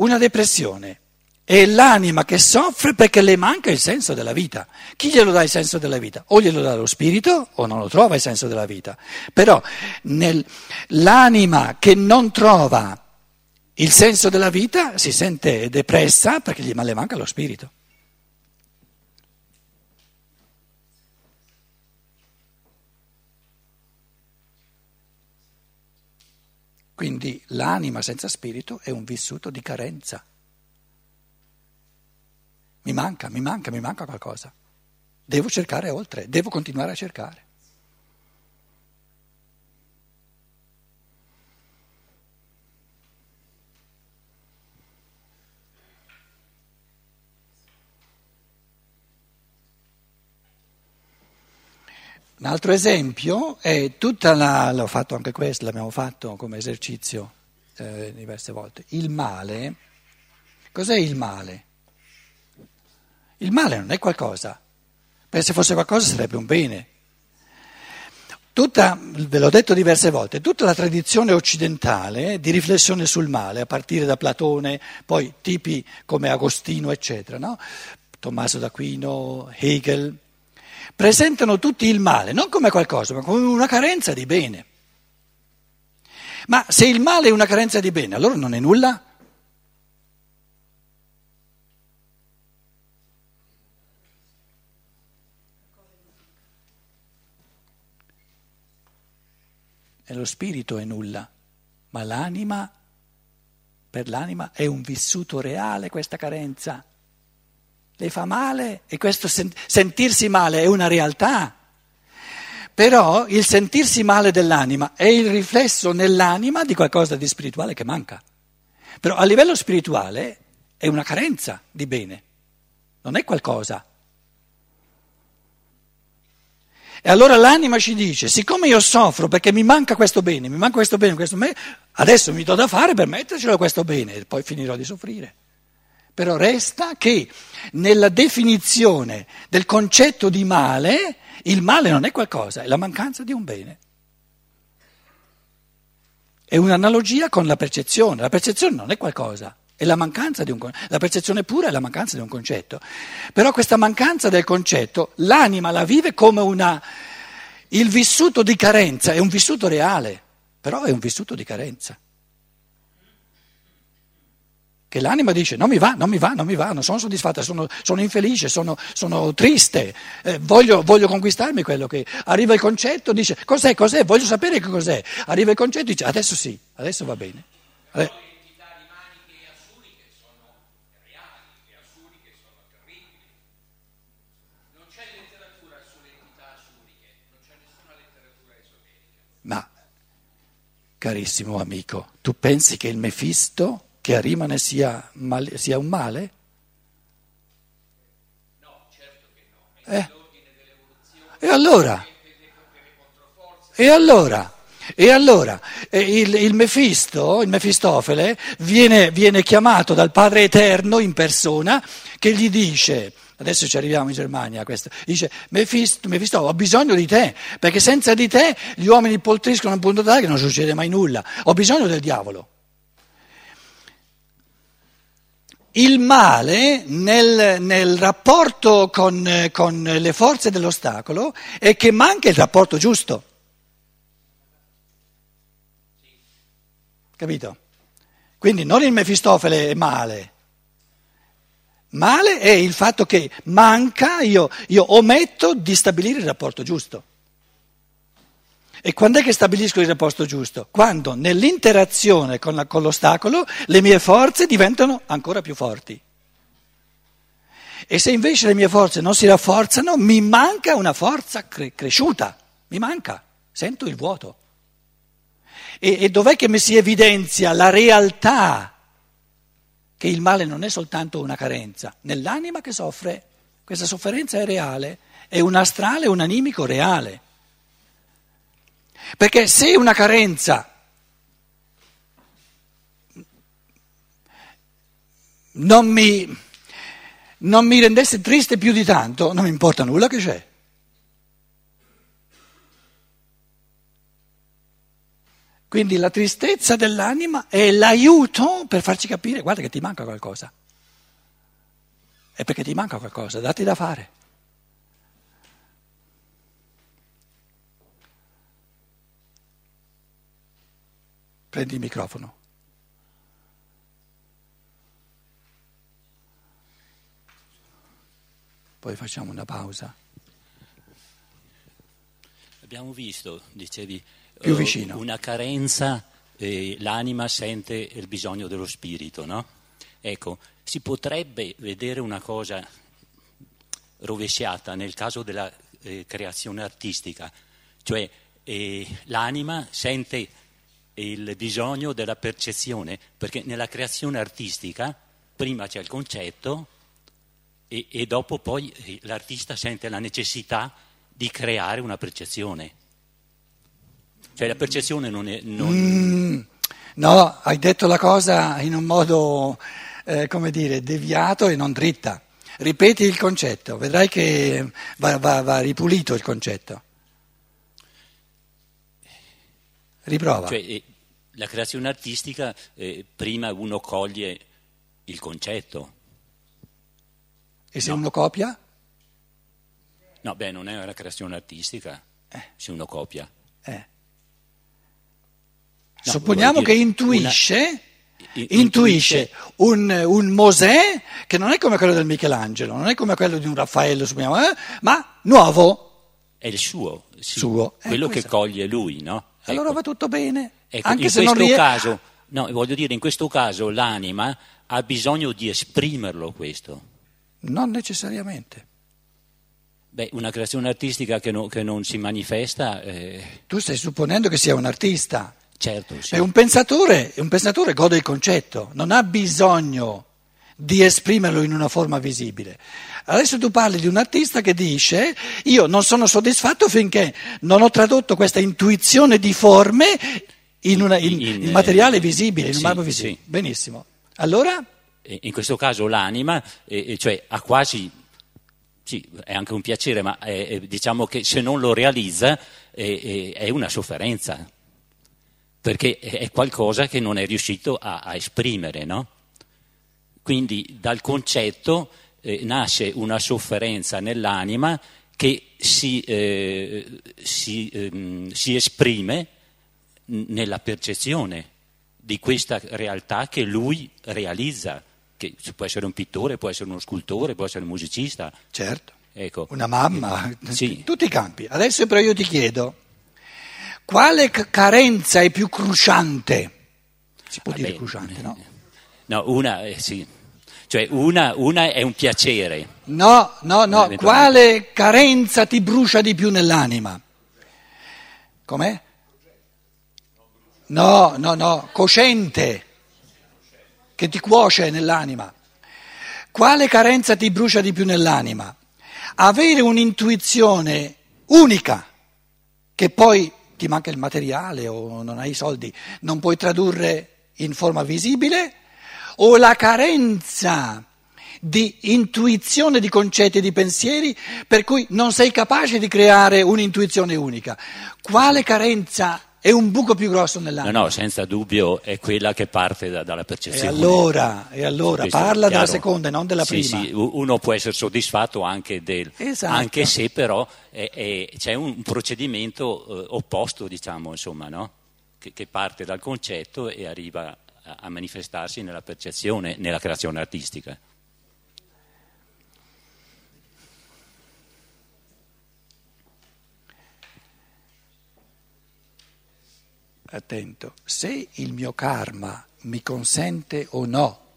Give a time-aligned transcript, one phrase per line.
[0.00, 0.98] una depressione
[1.44, 4.68] è l'anima che soffre perché le manca il senso della vita.
[4.94, 6.22] Chi glielo dà il senso della vita?
[6.28, 8.96] O glielo dà lo spirito o non lo trova il senso della vita.
[9.32, 9.60] Però
[10.02, 10.44] nel,
[10.88, 12.96] l'anima che non trova
[13.74, 17.70] il senso della vita si sente depressa perché gli le manca lo spirito.
[27.00, 30.22] Quindi l'anima senza spirito è un vissuto di carenza.
[32.82, 34.52] Mi manca, mi manca, mi manca qualcosa.
[35.24, 37.44] Devo cercare oltre, devo continuare a cercare.
[52.40, 57.32] Un altro esempio è tutta la, l'ho fatto anche questo, l'abbiamo fatto come esercizio
[57.76, 59.74] eh, diverse volte, il male.
[60.72, 61.64] Cos'è il male?
[63.38, 64.58] Il male non è qualcosa,
[65.28, 66.86] perché se fosse qualcosa sarebbe un bene.
[68.54, 73.66] Tutta, ve l'ho detto diverse volte, tutta la tradizione occidentale di riflessione sul male, a
[73.66, 77.58] partire da Platone, poi tipi come Agostino, eccetera, no?
[78.18, 80.16] Tommaso d'Aquino, Hegel,
[80.94, 84.64] presentano tutti il male, non come qualcosa, ma come una carenza di bene.
[86.46, 89.04] Ma se il male è una carenza di bene, allora non è nulla?
[100.10, 101.30] e lo spirito è nulla,
[101.90, 102.68] ma l'anima,
[103.88, 106.84] per l'anima è un vissuto reale questa carenza.
[108.00, 111.54] Le fa male e questo sentirsi male è una realtà.
[112.72, 118.22] Però il sentirsi male dell'anima è il riflesso nell'anima di qualcosa di spirituale che manca.
[119.00, 120.38] Però a livello spirituale
[120.78, 122.22] è una carenza di bene,
[123.02, 123.84] non è qualcosa.
[127.02, 130.76] E allora l'anima ci dice, siccome io soffro perché mi manca questo bene, mi manca
[130.76, 131.54] questo bene, questo bene,
[131.92, 135.34] adesso mi do da fare per mettercelo questo bene e poi finirò di soffrire.
[136.20, 137.26] Però resta che
[137.72, 143.32] nella definizione del concetto di male, il male non è qualcosa, è la mancanza di
[143.32, 143.78] un bene.
[146.44, 150.58] È un'analogia con la percezione, la percezione non è qualcosa, è la mancanza di un
[150.58, 152.80] concetto, la percezione pura è la mancanza di un concetto.
[153.32, 156.82] Però questa mancanza del concetto l'anima la vive come una...
[157.68, 160.20] Il vissuto di carenza è un vissuto reale,
[160.60, 161.98] però è un vissuto di carenza.
[164.90, 167.42] Che l'anima dice non mi va, non mi va, non mi va, non sono soddisfatta,
[167.42, 172.04] sono, sono infelice, sono, sono triste, eh, voglio, voglio, conquistarmi quello che...
[172.24, 175.00] Arriva il concetto, dice cos'è, cos'è, voglio sapere che cos'è.
[175.26, 177.44] Arriva il concetto dice adesso sì, adesso va bene.
[177.92, 178.10] Eh.
[191.00, 196.30] Carissimo amico, tu pensi che il Mefisto che a Rimane sia, male, sia un male?
[198.60, 199.94] No, certo che no.
[199.94, 201.46] Eh?
[201.46, 202.04] E allora?
[203.74, 204.54] E allora?
[204.94, 211.82] E allora il, il, Mefisto, il Mefistofele, viene, viene chiamato dal Padre Eterno in persona
[212.18, 214.90] che gli dice Adesso ci arriviamo in Germania questo.
[215.06, 219.76] Dice, Mefisto, Mefisto, ho bisogno di te, perché senza di te gli uomini poltriscono a
[219.76, 221.24] un punto tale che non succede mai nulla.
[221.44, 222.48] Ho bisogno del diavolo.
[225.72, 232.76] Il male nel, nel rapporto con, con le forze dell'ostacolo è che manca il rapporto
[232.76, 233.22] giusto.
[237.16, 237.56] Capito?
[238.38, 240.32] Quindi non il Mefistofele è male,
[241.90, 247.02] Male è il fatto che manca, io, io ometto di stabilire il rapporto giusto.
[248.82, 250.68] E quando è che stabilisco il rapporto giusto?
[250.70, 256.00] Quando nell'interazione con, la, con, l'ostacolo le mie forze diventano ancora più forti.
[257.86, 262.36] E se invece le mie forze non si rafforzano, mi manca una forza cre- cresciuta,
[262.68, 263.22] mi manca,
[263.52, 264.36] sento il vuoto.
[265.78, 268.74] E, e dov'è che mi si evidenzia la realtà
[269.96, 273.24] che il male non è soltanto una carenza, nell'anima che soffre,
[273.64, 274.98] questa sofferenza è reale,
[275.28, 277.20] è un astrale, un animico reale.
[279.16, 280.70] Perché se una carenza
[285.52, 286.36] non mi,
[287.38, 290.48] non mi rendesse triste più di tanto, non mi importa nulla che c'è.
[295.68, 300.52] Quindi la tristezza dell'anima è l'aiuto per farci capire, guarda che ti manca qualcosa.
[302.32, 304.18] È perché ti manca qualcosa, dati da fare.
[311.50, 312.34] Prendi il microfono.
[318.78, 319.92] Poi facciamo una pausa.
[322.62, 324.00] Abbiamo visto, dicevi,
[324.38, 324.96] Più eh, vicino.
[324.96, 329.44] una carenza, eh, l'anima sente il bisogno dello spirito, no?
[330.00, 332.64] Ecco, si potrebbe vedere una cosa
[333.98, 335.52] rovesciata nel caso della
[335.82, 337.30] eh, creazione artistica,
[337.82, 338.08] cioè
[338.44, 340.28] eh, l'anima sente
[340.94, 344.94] il bisogno della percezione, perché nella creazione artistica
[345.34, 346.66] prima c'è il concetto
[347.68, 348.72] e, e dopo poi
[349.02, 350.72] l'artista sente la necessità
[351.08, 352.72] di creare una percezione.
[354.34, 355.40] Cioè la percezione non è...
[355.42, 356.40] non- Mm,
[356.96, 359.58] no, hai detto la cosa in un modo,
[360.04, 362.22] eh, come dire, deviato e non dritta.
[362.58, 366.82] Ripeti il concetto, vedrai che va, va- va ripulito il concetto.
[370.04, 370.48] Riprova.
[370.48, 370.82] Cioè, eh,
[371.32, 374.40] la creazione artistica, eh, prima uno coglie
[375.04, 375.92] il concetto.
[377.70, 377.96] e se no.
[377.96, 378.58] uno copia?
[380.22, 382.02] No, beh, non è una creazione artistica
[382.56, 383.28] se uno copia.
[383.62, 383.86] Eh.
[386.04, 387.80] No, Supponiamo che intuisce,
[388.34, 393.14] I- intuisce un, un Mosè che non è come quello del Michelangelo, non è come
[393.14, 395.86] quello di un Raffaello, supponiamo, eh, ma nuovo.
[396.38, 399.24] È il suo, sì, Suo, eh, quello che coglie lui, no?
[399.44, 399.74] Allora Ecco.
[399.74, 400.50] va tutto bene.
[400.68, 401.98] Ecco, Anche in se non questo rie- caso,
[402.28, 406.80] no, voglio dire, in questo caso l'anima ha bisogno di esprimerlo questo.
[407.40, 408.66] Non necessariamente.
[409.92, 414.36] Beh, una creazione artistica che, no- che non si manifesta, eh, Tu stai supponendo che
[414.36, 415.34] sia un artista.
[415.56, 416.14] certo, sì.
[416.14, 420.04] È un pensatore, un pensatore gode il concetto, non ha bisogno
[420.62, 422.58] di esprimerlo in una forma visibile.
[423.06, 427.70] Adesso tu parli di un artista che dice io non sono soddisfatto finché non ho
[427.70, 429.86] tradotto questa intuizione di forme
[430.60, 433.14] in, una- in- In- in materiale eh, visibile, in un sì, marmo visibile.
[433.14, 433.30] sì.
[433.30, 433.84] Benissimo.
[434.16, 434.62] Allora,
[435.02, 437.90] in questo caso l'anima, eh, eh, cioè, ha quasi,
[438.84, 442.38] sì, è anche un piacere, ma è- diciamo che se non lo realizza
[442.72, 444.46] eh, eh, è una sofferenza,
[445.60, 449.06] perché è è qualcosa che non è riuscito a, a esprimere, no?
[450.30, 451.90] Quindi dal concetto
[452.20, 454.80] eh, nasce una sofferenza nell'anima
[455.16, 456.86] che si, eh,
[457.20, 459.26] si, ehm, si esprime
[460.04, 461.48] nella percezione
[461.96, 464.80] di questa realtà che lui realizza,
[465.16, 468.32] che può essere un pittore, può essere uno scultore, può essere un musicista.
[468.52, 469.48] certo, Ecco.
[469.50, 470.84] una mamma, Sì.
[470.84, 471.46] tutti i campi.
[471.50, 472.76] Adesso però io ti chiedo,
[473.84, 476.50] quale carenza è più cruciante?
[477.28, 478.38] Si può dire Vabbè, cruciante, no?
[479.06, 480.06] No, una, eh, sì.
[480.70, 486.30] Cioè una, una è un piacere, No, no, no, quale carenza ti brucia di più
[486.30, 487.00] nell'anima?
[488.44, 488.80] Com'è?
[490.66, 492.64] No, no, no, cosciente,
[493.96, 495.34] che ti cuoce nell'anima.
[496.30, 498.54] Quale carenza ti brucia di più nell'anima?
[499.16, 500.94] Avere un'intuizione
[501.26, 501.84] unica,
[502.76, 507.54] che poi ti manca il materiale o non hai i soldi, non puoi tradurre in
[507.54, 508.54] forma visibile,
[509.22, 510.84] o la carenza
[511.42, 514.14] di intuizione di concetti e di pensieri
[514.46, 517.56] per cui non sei capace di creare un'intuizione unica.
[518.02, 520.78] Quale carenza è un buco più grosso no, nell'anima?
[520.80, 523.68] no, senza dubbio è quella che parte da- dalla E percezione.
[523.68, 526.82] allora, e allora Questo è parla della seconda e non della Sì, prima.
[526.84, 529.10] sì, uno può essere soddisfatto anche del...
[529.16, 529.54] Esatto.
[529.54, 534.70] Anche se però è- è- c'è un procedimento eh, opposto, diciamo, insomma, no?
[535.18, 537.34] Che, che parte dal concetto e arriva
[537.78, 540.78] a, manifestarsi nella percezione, nella creazione artistica.
[550.12, 554.28] attento, se il mio karma mi consente o no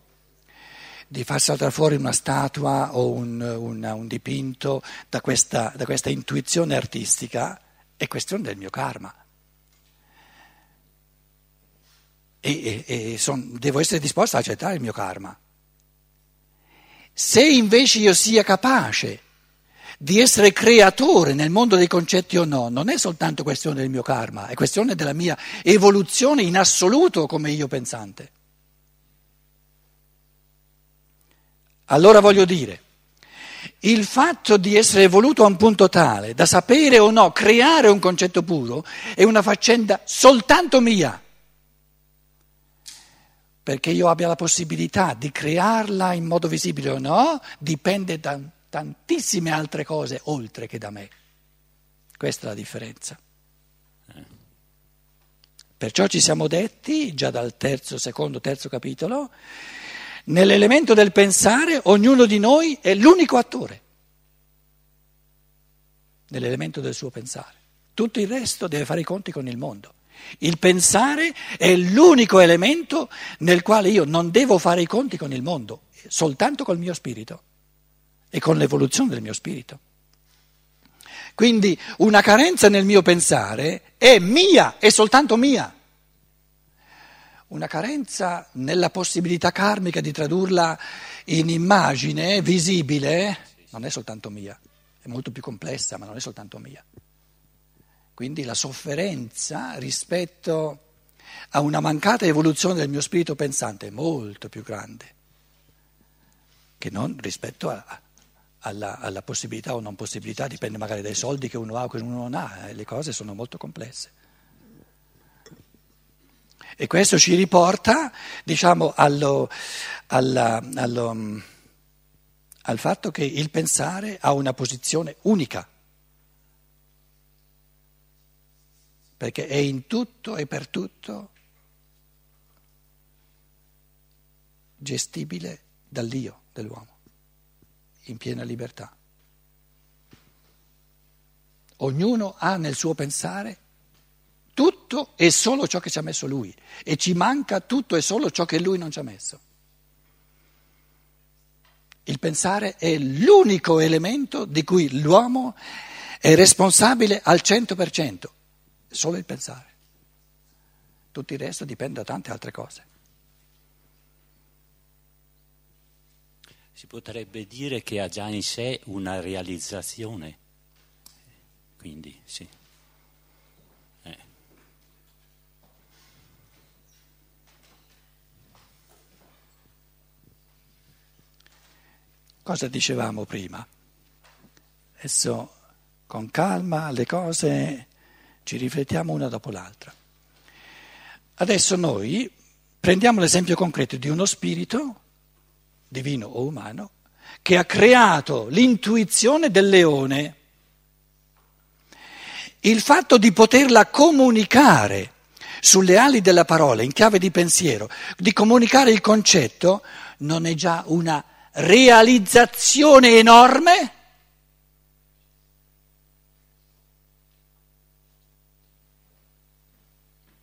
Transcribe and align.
di 1.07 1.23
far 1.23 1.39
saltare 1.39 1.71
fuori 1.71 1.95
una 1.95 2.11
statua 2.11 2.95
o 2.95 3.11
un, 3.11 3.39
una- 3.39 3.93
un 3.93 4.07
dipinto 4.07 4.81
da 5.09 5.21
questa, 5.21 5.71
da 5.75 5.85
questa 5.85 6.09
intuizione 6.09 6.75
artistica, 6.75 7.59
è 7.95 8.07
questione 8.07 8.41
del 8.41 8.57
mio 8.57 8.71
karma. 8.71 9.13
E, 9.13 9.21
e- 12.45 12.83
e 12.85 13.17
son- 13.17 13.57
devo 13.57 13.79
essere 13.79 13.99
disposto 13.99 14.35
ad 14.35 14.43
accettare 14.43 14.75
il 14.75 14.81
mio 14.81 14.91
karma. 14.91 15.35
Se 17.13 17.41
invece 17.41 17.99
io 17.99 18.13
sia 18.13 18.43
capace 18.43 19.21
di 19.97 20.19
essere 20.19 20.51
creatore 20.51 21.33
nel 21.33 21.49
mondo 21.49 21.77
dei 21.77 21.87
concetti 21.87 22.35
o 22.37 22.43
no, 22.43 22.67
non 22.67 22.89
è 22.89 22.97
soltanto 22.97 23.43
questione 23.43 23.79
del 23.79 23.89
mio 23.89 24.01
karma, 24.01 24.47
è 24.47 24.55
questione 24.55 24.95
della 24.95 25.13
mia 25.13 25.37
evoluzione 25.61 26.41
in 26.41 26.57
assoluto 26.57 27.25
come 27.27 27.51
io 27.51 27.69
pensante. 27.69 28.31
Allora 31.85 32.19
voglio 32.19 32.43
dire, 32.43 32.81
il 33.81 34.03
fatto 34.05 34.57
di 34.57 34.75
essere 34.75 35.03
evoluto 35.03 35.43
a 35.43 35.47
un 35.47 35.55
punto 35.55 35.87
tale 35.87 36.33
da 36.33 36.45
sapere 36.45 36.99
o 36.99 37.09
no 37.11 37.31
creare 37.31 37.87
un 37.87 37.99
concetto 37.99 38.43
puro 38.43 38.83
è 39.15 39.23
una 39.23 39.41
faccenda 39.41 40.01
soltanto 40.03 40.81
mia. 40.81 41.22
Perché 43.63 43.91
io 43.91 44.09
abbia 44.09 44.27
la 44.27 44.35
possibilità 44.35 45.13
di 45.13 45.31
crearla 45.31 46.11
in 46.13 46.25
modo 46.25 46.49
visibile 46.49 46.89
o 46.89 46.99
no, 46.99 47.41
dipende 47.57 48.19
da 48.19 48.37
tantissime 48.69 49.51
altre 49.51 49.85
cose 49.85 50.19
oltre 50.25 50.67
che 50.67 50.77
da 50.77 50.89
me. 50.89 51.09
Questa 52.17 52.45
è 52.45 52.49
la 52.49 52.55
differenza. 52.55 53.17
Perciò 55.77 56.07
ci 56.07 56.19
siamo 56.19 56.47
detti, 56.47 57.13
già 57.13 57.29
dal 57.29 57.55
terzo, 57.57 57.97
secondo, 57.97 58.41
terzo 58.41 58.69
capitolo, 58.69 59.29
nell'elemento 60.25 60.93
del 60.93 61.11
pensare 61.11 61.79
ognuno 61.83 62.25
di 62.25 62.39
noi 62.39 62.77
è 62.81 62.93
l'unico 62.95 63.37
attore, 63.37 63.81
nell'elemento 66.29 66.81
del 66.81 66.93
suo 66.93 67.09
pensare. 67.09 67.55
Tutto 67.93 68.19
il 68.19 68.27
resto 68.27 68.67
deve 68.67 68.85
fare 68.85 69.01
i 69.01 69.05
conti 69.05 69.31
con 69.31 69.47
il 69.47 69.57
mondo. 69.57 69.93
Il 70.39 70.57
pensare 70.57 71.33
è 71.57 71.75
l'unico 71.75 72.39
elemento 72.39 73.09
nel 73.39 73.61
quale 73.61 73.89
io 73.89 74.05
non 74.05 74.31
devo 74.31 74.57
fare 74.57 74.81
i 74.81 74.87
conti 74.87 75.17
con 75.17 75.31
il 75.31 75.41
mondo, 75.41 75.83
soltanto 76.07 76.63
col 76.63 76.77
mio 76.77 76.93
spirito 76.93 77.43
e 78.29 78.39
con 78.39 78.57
l'evoluzione 78.57 79.09
del 79.09 79.21
mio 79.21 79.33
spirito. 79.33 79.79
Quindi 81.35 81.77
una 81.97 82.21
carenza 82.21 82.69
nel 82.69 82.85
mio 82.85 83.01
pensare 83.01 83.93
è 83.97 84.19
mia, 84.19 84.77
è 84.77 84.89
soltanto 84.89 85.35
mia. 85.35 85.73
Una 87.47 87.67
carenza 87.67 88.47
nella 88.53 88.89
possibilità 88.89 89.51
karmica 89.51 90.01
di 90.01 90.11
tradurla 90.11 90.77
in 91.25 91.49
immagine 91.49 92.41
visibile 92.41 93.51
non 93.73 93.85
è 93.85 93.89
soltanto 93.89 94.29
mia, 94.29 94.57
è 95.01 95.07
molto 95.07 95.31
più 95.31 95.41
complessa, 95.41 95.97
ma 95.97 96.05
non 96.05 96.15
è 96.15 96.19
soltanto 96.19 96.59
mia. 96.59 96.83
Quindi 98.13 98.43
la 98.43 98.53
sofferenza 98.53 99.75
rispetto 99.77 100.79
a 101.49 101.59
una 101.59 101.79
mancata 101.79 102.25
evoluzione 102.25 102.75
del 102.75 102.89
mio 102.89 103.01
spirito 103.01 103.35
pensante 103.35 103.87
è 103.87 103.91
molto 103.91 104.49
più 104.49 104.63
grande 104.63 105.21
che 106.83 106.89
non 106.89 107.17
rispetto 107.21 107.69
a, 107.69 108.01
alla, 108.59 108.99
alla, 108.99 109.21
possibilità 109.21 109.73
o 109.73 109.79
non 109.79 109.95
possibilità, 109.95 110.47
dipende 110.47 110.77
magari 110.77 111.01
dai 111.01 111.15
soldi 111.15 111.47
che 111.47 111.55
uno 111.55 111.77
ha 111.77 111.85
o 111.85 111.87
che 111.87 111.95
uno 111.95 112.17
non 112.17 112.33
ha, 112.33 112.67
eh, 112.67 112.73
le 112.73 112.83
cose 112.83 113.13
sono 113.13 113.33
molto 113.33 113.57
complesse. 113.57 114.11
E 116.75 116.87
questo 116.87 117.17
ci 117.17 117.35
riporta, 117.35 118.11
diciamo, 118.43 118.91
allo, 118.97 119.49
alla, 120.07 120.61
allo, 120.75 121.41
al 122.63 122.77
fatto 122.79 123.11
che 123.11 123.23
il 123.23 123.49
pensare 123.49 124.17
ha 124.19 124.33
una 124.33 124.51
posizione 124.51 125.15
unica, 125.21 125.65
perché 129.23 129.47
è 129.47 129.55
in 129.55 129.87
tutto 129.87 130.35
e 130.35 130.45
per 130.47 130.67
tutto 130.67 131.29
gestibile 134.75 135.61
dall'io 135.87 136.41
dell'uomo 136.51 136.97
in 138.07 138.17
piena 138.17 138.43
libertà. 138.43 138.93
Ognuno 141.77 142.35
ha 142.37 142.57
nel 142.57 142.75
suo 142.75 142.95
pensare 142.95 143.57
tutto 144.53 145.13
e 145.15 145.31
solo 145.31 145.69
ciò 145.69 145.79
che 145.79 145.89
ci 145.89 145.99
ha 145.99 146.01
messo 146.01 146.27
lui 146.27 146.53
e 146.83 146.97
ci 146.97 147.13
manca 147.13 147.61
tutto 147.61 147.95
e 147.95 148.01
solo 148.01 148.29
ciò 148.29 148.43
che 148.43 148.59
lui 148.59 148.77
non 148.77 148.91
ci 148.91 148.99
ha 148.99 149.03
messo. 149.03 149.39
Il 152.03 152.19
pensare 152.19 152.75
è 152.75 152.97
l'unico 152.97 153.79
elemento 153.79 154.43
di 154.43 154.65
cui 154.65 154.99
l'uomo 154.99 155.55
è 156.19 156.35
responsabile 156.35 157.21
al 157.23 157.39
100%, 157.41 158.25
solo 158.93 159.17
il 159.17 159.25
pensare. 159.25 159.71
Tutto 161.11 161.33
il 161.33 161.39
resto 161.39 161.65
dipende 161.65 161.95
da 161.95 162.05
tante 162.05 162.31
altre 162.31 162.51
cose. 162.51 162.91
Si 166.73 166.87
potrebbe 166.87 167.45
dire 167.45 167.83
che 167.83 167.99
ha 167.99 168.07
già 168.07 168.27
in 168.27 168.43
sé 168.43 168.81
una 168.85 169.19
realizzazione, 169.19 170.37
quindi 171.77 172.19
sì. 172.25 172.47
Eh. 174.01 174.17
Cosa 182.41 182.67
dicevamo 182.67 183.25
prima? 183.25 183.65
Adesso 184.97 185.61
con 186.07 186.29
calma 186.31 186.91
le 186.91 187.05
cose 187.05 187.87
ci 188.43 188.57
riflettiamo 188.57 189.13
una 189.13 189.27
dopo 189.27 189.49
l'altra. 189.49 189.93
Adesso 191.35 191.75
noi 191.75 192.29
prendiamo 192.79 193.19
l'esempio 193.19 193.55
concreto 193.55 193.97
di 193.97 194.09
uno 194.09 194.25
spirito 194.25 194.99
divino 195.93 196.27
o 196.27 196.43
umano, 196.43 196.89
che 197.41 197.57
ha 197.57 197.63
creato 197.63 198.47
l'intuizione 198.49 199.51
del 199.51 199.69
leone. 199.69 200.35
Il 202.61 202.81
fatto 202.81 203.17
di 203.17 203.31
poterla 203.31 203.85
comunicare 203.87 205.11
sulle 205.61 205.97
ali 205.97 206.21
della 206.21 206.45
parola, 206.45 206.81
in 206.81 206.91
chiave 206.91 207.19
di 207.19 207.31
pensiero, 207.31 207.89
di 208.17 208.33
comunicare 208.33 208.91
il 208.91 209.01
concetto, 209.01 209.83
non 210.19 210.45
è 210.45 210.55
già 210.55 210.83
una 210.87 211.23
realizzazione 211.51 213.17
enorme? 213.17 213.91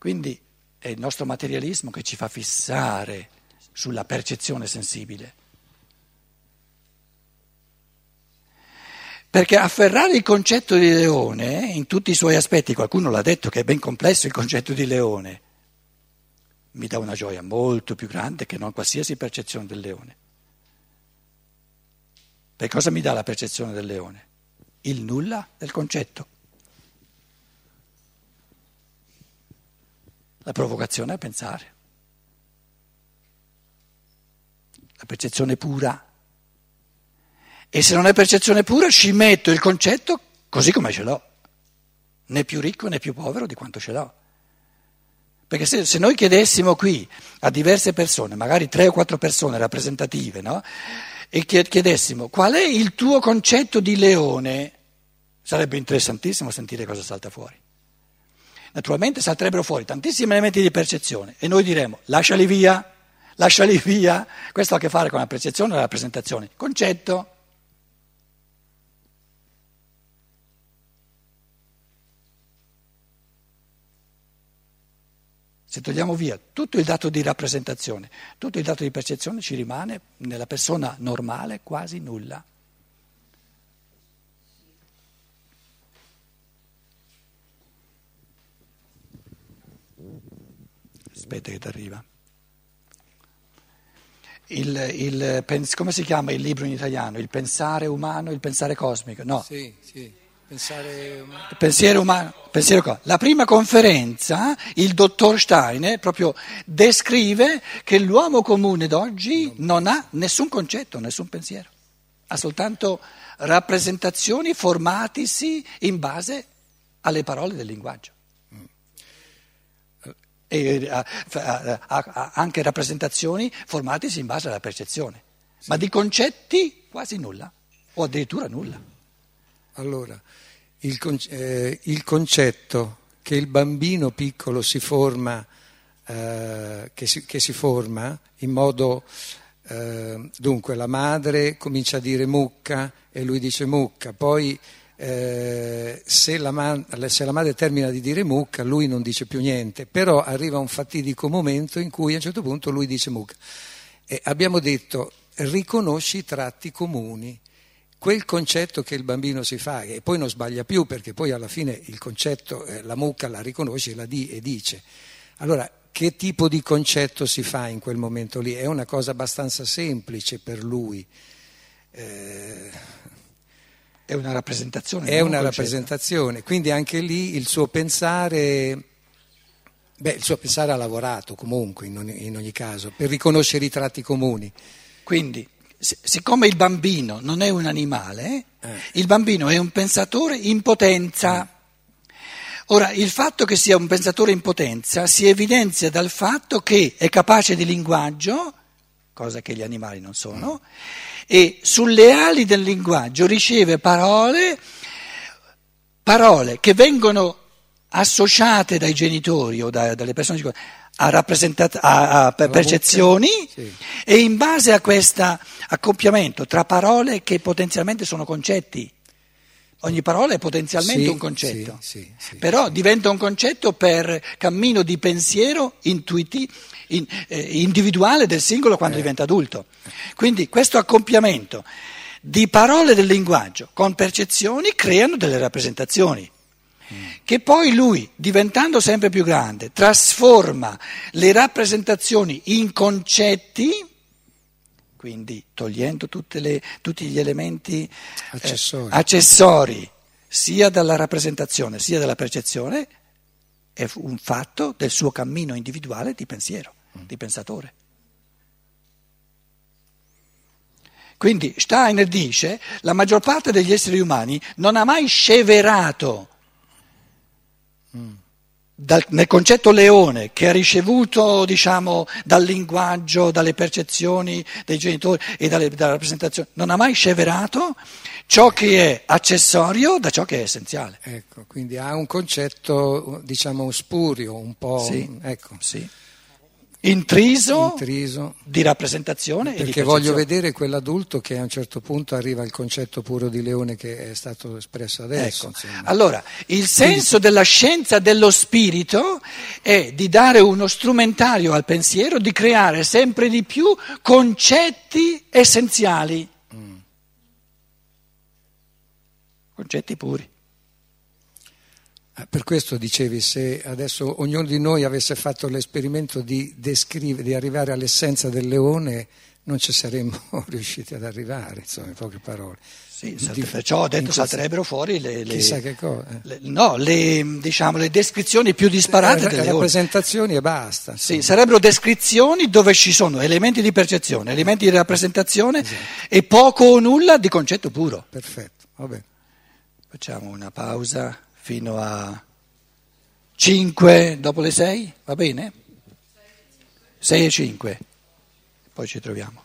Quindi 0.00 0.40
è 0.78 0.88
il 0.88 0.98
nostro 0.98 1.26
materialismo 1.26 1.90
che 1.90 2.02
ci 2.02 2.16
fa 2.16 2.28
fissare 2.28 3.28
sulla 3.70 4.06
percezione 4.06 4.66
sensibile. 4.66 5.34
Perché 9.28 9.58
afferrare 9.58 10.16
il 10.16 10.22
concetto 10.22 10.76
di 10.76 10.88
leone 10.88 11.66
in 11.66 11.86
tutti 11.86 12.12
i 12.12 12.14
suoi 12.14 12.34
aspetti, 12.34 12.72
qualcuno 12.72 13.10
l'ha 13.10 13.20
detto 13.20 13.50
che 13.50 13.60
è 13.60 13.64
ben 13.64 13.78
complesso 13.78 14.26
il 14.26 14.32
concetto 14.32 14.72
di 14.72 14.86
leone, 14.86 15.40
mi 16.72 16.86
dà 16.86 16.98
una 16.98 17.12
gioia 17.12 17.42
molto 17.42 17.94
più 17.94 18.08
grande 18.08 18.46
che 18.46 18.56
non 18.56 18.72
qualsiasi 18.72 19.16
percezione 19.16 19.66
del 19.66 19.80
leone. 19.80 20.16
Per 22.56 22.68
cosa 22.68 22.90
mi 22.90 23.02
dà 23.02 23.12
la 23.12 23.22
percezione 23.22 23.74
del 23.74 23.84
leone? 23.84 24.26
Il 24.80 25.02
nulla 25.02 25.46
del 25.58 25.72
concetto. 25.72 26.26
La 30.44 30.52
provocazione 30.52 31.12
a 31.12 31.18
pensare. 31.18 31.74
La 34.96 35.06
percezione 35.06 35.56
pura 35.56 36.04
e 37.72 37.82
se 37.82 37.94
non 37.94 38.06
è 38.06 38.12
percezione 38.12 38.64
pura 38.64 38.90
ci 38.90 39.12
metto 39.12 39.52
il 39.52 39.60
concetto 39.60 40.18
così 40.48 40.72
come 40.72 40.90
ce 40.90 41.04
l'ho, 41.04 41.22
né 42.26 42.44
più 42.44 42.60
ricco 42.60 42.88
né 42.88 42.98
più 42.98 43.14
povero 43.14 43.46
di 43.46 43.54
quanto 43.54 43.78
ce 43.78 43.92
l'ho. 43.92 44.12
Perché 45.46 45.66
se, 45.66 45.84
se 45.84 45.98
noi 45.98 46.16
chiedessimo 46.16 46.74
qui 46.74 47.08
a 47.40 47.50
diverse 47.50 47.92
persone, 47.92 48.34
magari 48.34 48.68
tre 48.68 48.88
o 48.88 48.92
quattro 48.92 49.18
persone 49.18 49.56
rappresentative, 49.56 50.40
no? 50.40 50.62
e 51.28 51.44
chiedessimo 51.44 52.28
qual 52.28 52.54
è 52.54 52.64
il 52.64 52.96
tuo 52.96 53.20
concetto 53.20 53.78
di 53.78 53.96
leone, 53.96 54.72
sarebbe 55.40 55.76
interessantissimo 55.76 56.50
sentire 56.50 56.84
cosa 56.84 57.02
salta 57.02 57.30
fuori. 57.30 57.56
Naturalmente 58.72 59.20
salterebbero 59.20 59.62
fuori 59.62 59.84
tantissimi 59.84 60.32
elementi 60.32 60.62
di 60.62 60.70
percezione 60.70 61.34
e 61.38 61.48
noi 61.48 61.62
diremmo 61.62 61.98
lasciali 62.04 62.46
via, 62.46 62.84
lasciali 63.34 63.78
via, 63.78 64.26
questo 64.52 64.74
ha 64.74 64.76
a 64.76 64.80
che 64.80 64.88
fare 64.88 65.10
con 65.10 65.18
la 65.18 65.26
percezione 65.26 65.72
e 65.72 65.74
la 65.74 65.82
rappresentazione. 65.82 66.50
Concetto, 66.56 67.34
Se 75.70 75.80
togliamo 75.82 76.16
via 76.16 76.36
tutto 76.52 76.78
il 76.78 76.84
dato 76.84 77.10
di 77.10 77.22
rappresentazione, 77.22 78.10
tutto 78.38 78.58
il 78.58 78.64
dato 78.64 78.82
di 78.82 78.90
percezione, 78.90 79.40
ci 79.40 79.54
rimane 79.54 80.00
nella 80.16 80.44
persona 80.44 80.96
normale 80.98 81.60
quasi 81.62 82.00
nulla. 82.00 82.42
Aspetta 91.30 91.52
che 91.52 91.58
ti 91.60 91.68
arriva. 91.68 92.04
Il, 94.46 94.90
il, 94.94 95.44
come 95.76 95.92
si 95.92 96.02
chiama 96.02 96.32
il 96.32 96.40
libro 96.40 96.64
in 96.64 96.72
italiano? 96.72 97.18
Il 97.18 97.28
pensare 97.28 97.86
umano, 97.86 98.32
il 98.32 98.40
pensare 98.40 98.74
cosmico? 98.74 99.22
No. 99.24 99.40
Sì, 99.46 99.72
sì. 99.80 100.12
Pensare 100.48 101.20
umano. 101.20 101.46
Pensiero 101.56 102.00
umano, 102.00 102.34
pensiero 102.50 102.98
La 103.04 103.16
prima 103.16 103.44
conferenza, 103.44 104.56
il 104.74 104.94
dottor 104.94 105.38
Steiner 105.38 106.00
proprio 106.00 106.34
descrive 106.64 107.62
che 107.84 108.00
l'uomo 108.00 108.42
comune 108.42 108.88
d'oggi 108.88 109.52
non 109.58 109.86
ha 109.86 110.08
nessun 110.10 110.48
concetto, 110.48 110.98
nessun 110.98 111.28
pensiero, 111.28 111.68
ha 112.26 112.36
soltanto 112.36 112.98
rappresentazioni 113.36 114.52
formatisi 114.52 115.64
in 115.80 116.00
base 116.00 116.46
alle 117.02 117.22
parole 117.22 117.54
del 117.54 117.66
linguaggio. 117.66 118.18
E 120.52 120.88
ha, 120.90 121.06
ha- 121.34 121.80
ha 121.86 122.30
anche 122.34 122.60
rappresentazioni 122.60 123.52
formatesi 123.66 124.18
in 124.18 124.26
base 124.26 124.48
alla 124.48 124.58
percezione, 124.58 125.22
ma 125.66 125.76
di 125.76 125.88
concetti 125.88 126.86
quasi 126.90 127.18
nulla, 127.18 127.50
o 127.94 128.02
addirittura 128.02 128.48
nulla. 128.48 128.80
Allora, 129.74 130.20
il, 130.80 130.98
con- 130.98 131.18
eh, 131.28 131.78
il 131.84 132.02
concetto 132.02 132.98
che 133.22 133.36
il 133.36 133.46
bambino 133.46 134.10
piccolo 134.10 134.60
si 134.60 134.80
forma, 134.80 135.46
eh, 136.06 136.90
che, 136.94 137.06
si, 137.06 137.24
che 137.24 137.38
si 137.38 137.52
forma 137.52 138.18
in 138.38 138.50
modo, 138.50 139.04
eh, 139.68 140.30
dunque 140.36 140.74
la 140.74 140.88
madre 140.88 141.56
comincia 141.58 141.98
a 141.98 142.00
dire 142.00 142.26
mucca 142.26 142.92
e 143.12 143.22
lui 143.22 143.38
dice 143.38 143.66
mucca, 143.66 144.12
poi 144.12 144.58
eh, 145.02 146.02
se, 146.04 146.36
la 146.36 146.50
ma- 146.50 146.84
se 147.06 147.24
la 147.24 147.32
madre 147.32 147.54
termina 147.54 147.88
di 147.88 148.02
dire 148.02 148.22
mucca 148.22 148.62
lui 148.62 148.86
non 148.86 149.00
dice 149.00 149.24
più 149.24 149.40
niente, 149.40 149.86
però 149.86 150.22
arriva 150.22 150.58
un 150.58 150.68
fatidico 150.68 151.30
momento 151.30 151.78
in 151.78 151.88
cui 151.88 152.12
a 152.12 152.16
un 152.16 152.20
certo 152.20 152.42
punto 152.42 152.70
lui 152.70 152.86
dice 152.86 153.08
mucca. 153.08 153.34
E 154.04 154.20
abbiamo 154.24 154.60
detto 154.60 155.10
riconosci 155.36 156.18
i 156.18 156.24
tratti 156.26 156.70
comuni 156.70 157.40
quel 157.96 158.26
concetto 158.26 158.82
che 158.82 158.94
il 158.94 159.02
bambino 159.02 159.42
si 159.42 159.56
fa 159.56 159.82
e 159.82 160.02
poi 160.02 160.18
non 160.18 160.28
sbaglia 160.28 160.64
più 160.64 160.84
perché 160.84 161.14
poi 161.14 161.30
alla 161.30 161.48
fine 161.48 161.80
il 161.86 161.96
concetto, 161.96 162.66
eh, 162.66 162.82
la 162.82 162.94
mucca 162.94 163.26
la 163.28 163.40
riconosce 163.40 163.94
la 163.94 164.04
di 164.04 164.28
e 164.28 164.40
dice. 164.40 164.82
Allora, 165.38 165.70
che 165.92 166.14
tipo 166.14 166.46
di 166.46 166.60
concetto 166.60 167.24
si 167.24 167.42
fa 167.42 167.68
in 167.68 167.78
quel 167.78 167.96
momento 167.96 168.40
lì? 168.40 168.52
È 168.52 168.66
una 168.66 168.84
cosa 168.84 169.12
abbastanza 169.12 169.64
semplice 169.64 170.40
per 170.40 170.62
lui. 170.62 171.06
Eh, 171.90 172.70
È 174.10 174.14
una 174.14 174.32
rappresentazione. 174.32 175.08
è 175.08 175.20
una 175.20 175.40
rappresentazione, 175.40 176.42
quindi 176.42 176.72
anche 176.72 176.98
lì 176.98 177.36
il 177.36 177.46
suo 177.46 177.68
pensare, 177.68 178.82
beh, 179.96 180.10
il 180.10 180.24
suo 180.24 180.36
pensare 180.36 180.72
ha 180.72 180.76
lavorato 180.76 181.36
comunque 181.36 181.86
in 181.86 181.96
ogni, 181.96 182.26
in 182.26 182.36
ogni 182.36 182.50
caso 182.50 182.92
per 182.96 183.08
riconoscere 183.08 183.66
i 183.66 183.68
tratti 183.70 184.02
comuni. 184.02 184.50
Quindi, 185.04 185.46
si- 185.78 185.96
siccome 186.02 186.48
il 186.48 186.56
bambino 186.56 187.20
non 187.22 187.40
è 187.40 187.50
un 187.50 187.66
animale, 187.66 188.46
il 188.94 189.06
bambino 189.06 189.48
è 189.48 189.58
un 189.58 189.70
pensatore 189.70 190.36
in 190.36 190.60
potenza. 190.62 191.48
Ora, 192.66 192.90
il 192.90 193.10
fatto 193.10 193.44
che 193.44 193.54
sia 193.54 193.76
un 193.76 193.86
pensatore 193.86 194.32
in 194.32 194.40
potenza 194.40 195.06
si 195.06 195.28
evidenzia 195.28 195.88
dal 195.88 196.10
fatto 196.10 196.62
che 196.62 196.94
è 196.98 197.08
capace 197.08 197.54
di 197.54 197.64
linguaggio, 197.64 198.54
cosa 199.12 199.40
che 199.40 199.54
gli 199.54 199.62
animali 199.62 200.00
non 200.00 200.14
sono, 200.14 200.60
e 201.32 201.60
sulle 201.62 202.10
ali 202.10 202.44
del 202.44 202.60
linguaggio 202.62 203.24
riceve 203.24 203.78
parole, 203.78 204.58
parole 206.02 206.58
che 206.58 206.74
vengono 206.74 207.36
associate 207.90 208.78
dai 208.78 208.92
genitori 208.94 209.62
o 209.62 209.70
da- 209.70 209.94
dalle 209.94 210.12
persone 210.12 210.42
a, 210.96 211.06
a- 211.12 212.26
a 212.26 212.32
per- 212.32 212.50
percezioni 212.50 213.28
Sì. 213.52 213.72
e 214.04 214.18
in 214.18 214.36
base 214.36 214.72
a 214.72 214.80
questo 214.80 215.38
accoppiamento 215.68 216.46
tra 216.46 216.64
parole 216.64 217.22
che 217.22 217.38
potenzialmente 217.38 218.04
sono 218.04 218.24
concetti. 218.24 218.90
Ogni 219.84 220.02
parola 220.02 220.34
è 220.34 220.38
potenzialmente 220.38 221.04
Sì, 221.04 221.08
un 221.08 221.16
concetto, 221.16 221.78
sì, 221.80 222.12
però 222.38 222.68
diventa 222.68 223.08
un 223.08 223.16
concetto 223.16 223.72
per 223.72 224.20
cammino 224.36 224.82
di 224.82 224.98
pensiero 224.98 225.74
intuiti- 225.82 226.50
in- 226.90 227.06
eh, 227.28 227.38
individuale 227.40 228.26
del 228.26 228.40
singolo 228.40 228.76
quando 228.76 228.96
diventa 228.96 229.24
adulto. 229.24 229.66
Quindi 230.14 230.48
questo 230.48 230.78
accoppiamento 230.78 231.64
di 232.20 232.48
parole 232.48 232.94
del 232.94 233.06
linguaggio 233.06 233.70
con 233.72 233.94
percezioni 233.94 234.74
creano 234.74 235.16
delle 235.16 235.38
rappresentazioni 235.38 236.30
che 237.22 237.38
poi 237.38 237.72
lui, 237.72 238.10
diventando 238.16 238.80
sempre 238.80 239.10
più 239.10 239.22
grande, 239.22 239.72
trasforma 239.72 240.76
le 241.12 241.30
rappresentazioni 241.30 242.40
in 242.46 242.72
concetti, 242.72 243.70
quindi 244.96 245.44
togliendo 245.54 246.08
le- 246.32 246.60
tutti 246.82 247.06
gli 247.06 247.18
elementi 247.20 247.84
eh, 247.84 247.90
Accessori. 248.32 248.88
accessori, 248.92 249.90
sia 250.26 250.68
dalla 250.68 250.96
rappresentazione 250.96 251.78
sia 251.78 252.00
dalla 252.00 252.16
percezione, 252.16 252.88
è 253.72 253.88
un 253.94 254.18
fatto 254.18 254.74
del 254.76 254.90
suo 254.90 255.12
cammino 255.12 255.54
individuale 255.54 256.12
di 256.12 256.26
pensiero, 256.26 256.74
di 256.92 257.16
pensatore. 257.16 257.72
Quindi 261.16 261.54
Steiner 261.58 262.06
dice 262.06 262.58
la 262.80 262.94
maggior 262.94 263.20
parte 263.20 263.52
degli 263.52 263.72
esseri 263.72 264.00
umani 264.00 264.40
non 264.56 264.74
ha 264.76 264.84
mai 264.84 265.06
sceverato 265.06 266.28
dal- 268.74 269.04
nel 269.08 269.26
concetto 269.26 269.70
leone 269.70 270.32
che 270.32 270.48
ha 270.48 270.52
ricevuto 270.52 271.44
diciamo, 271.44 272.06
dal 272.24 272.42
linguaggio, 272.42 273.30
dalle 273.30 273.52
percezioni 273.52 274.42
dei 274.64 274.78
genitori 274.78 275.22
e 275.38 275.48
dalle, 275.48 275.68
dalla 275.68 275.92
rappresentazione, 275.92 276.48
non 276.54 276.70
ha 276.70 276.76
mai 276.76 276.94
sceverato 276.94 277.76
ciò 278.24 278.48
che 278.48 278.92
è 278.92 279.02
accessorio 279.04 279.98
da 279.98 280.08
ciò 280.08 280.24
che 280.24 280.38
è 280.38 280.42
essenziale. 280.42 280.98
Ecco, 281.02 281.44
quindi 281.46 281.76
ha 281.76 281.94
un 281.94 282.06
concetto, 282.06 283.20
diciamo, 283.24 283.70
spurio, 283.70 284.36
un 284.36 284.54
po' 284.56 284.82
Sì. 284.82 285.18
ecco, 285.20 285.56
Sì. 285.60 285.86
Intriso 286.82 287.72
intriso. 287.72 288.36
di 288.42 288.62
rappresentazione 288.62 289.50
e 289.50 289.56
di 289.56 289.64
Perché 289.64 289.82
voglio 289.82 290.14
vedere 290.14 290.52
quell'adulto 290.52 291.20
che 291.20 291.36
a 291.36 291.42
un 291.42 291.48
certo 291.50 291.82
punto 291.82 292.14
arriva 292.14 292.42
al 292.42 292.50
concetto 292.50 293.02
puro 293.02 293.28
di 293.28 293.42
leone 293.42 293.76
che 293.76 294.10
è 294.10 294.14
stato 294.14 294.56
espresso 294.56 295.02
adesso. 295.02 295.48
Ecco. 295.48 295.58
Allora, 295.84 296.22
il 296.46 296.66
senso 296.66 297.18
della 297.18 297.42
scienza 297.42 297.98
dello 297.98 298.30
spirito 298.30 299.20
è 299.60 299.92
di 299.92 300.08
dare 300.08 300.40
uno 300.40 300.66
strumentario 300.66 301.52
al 301.52 301.66
pensiero, 301.66 302.18
di 302.18 302.32
creare 302.32 302.82
sempre 302.82 303.28
di 303.28 303.44
più 303.44 303.76
concetti 304.00 305.26
essenziali. 305.28 306.26
Concetti 309.54 309.96
puri. 309.98 310.26
Eh, 312.20 312.26
Per 312.28 312.44
questo 312.44 312.76
dicevi, 312.76 313.20
se 313.20 313.62
adesso 313.64 314.20
ognuno 314.20 314.46
di 314.46 314.58
noi 314.58 314.84
avesse 314.84 315.14
fatto 315.14 315.48
l'esperimento 315.48 316.20
di, 316.20 316.54
descrivere, 316.56 317.22
di 317.22 317.34
arrivare 317.34 317.72
all'essenza 317.72 318.28
del 318.28 318.46
leone, 318.48 319.06
non 319.44 319.58
ci 319.58 319.72
saremmo 319.72 320.18
riusciti 320.48 320.94
ad 320.94 321.04
arrivare, 321.04 321.60
insomma, 321.60 321.88
in 321.88 321.94
poche 321.94 322.18
parole. 322.22 322.56
Sì, 323.00 323.14
Di- 323.14 323.40
perciò 323.44 323.84
ho 323.84 323.88
detto 323.88 324.12
salterebbero 324.12 324.62
fuori 324.62 325.00
le, 325.00 325.24
le- 325.24 325.36
Chissà 325.36 325.58
che 325.60 325.74
cosa. 325.74 326.04
eh. 326.06 326.20
le- 326.24 326.38
no, 326.42 326.76
le, 326.76 327.38
diciamo, 327.40 327.78
le 327.78 327.88
descrizioni 327.88 328.52
più 328.52 328.68
disparate 328.68 329.20
Eh, 329.24 329.28
del 329.28 329.30
leone. 329.38 329.50
rappresentazioni 329.52 330.34
e 330.34 330.42
basta. 330.42 330.98
Sì, 330.98 331.22
sarebbero 331.22 331.58
descrizioni 331.58 332.50
dove 332.50 332.74
ci 332.74 332.92
sono 332.92 333.20
elementi 333.20 333.62
di 333.62 333.72
percezione, 333.72 334.32
elementi 334.32 334.66
di 334.66 334.70
rappresentazione 334.76 335.60
Esatto. 335.60 335.80
e 336.10 336.22
poco 336.24 336.64
o 336.64 336.78
nulla 336.78 337.16
di 337.16 337.30
concetto 337.30 337.70
puro. 337.70 338.04
Perfetto, 338.10 338.66
va 338.76 338.86
bene. 338.86 339.04
Facciamo 339.88 340.28
una 340.28 340.50
pausa 340.50 341.18
fino 341.40 341.76
a 341.78 342.22
5 343.34 344.18
dopo 344.20 344.40
le 344.40 344.50
6, 344.50 344.92
va 345.04 345.14
bene? 345.14 345.52
6 346.98 347.24
e 347.24 347.30
5, 347.30 347.78
poi 348.74 348.86
ci 348.86 349.00
troviamo. 349.00 349.42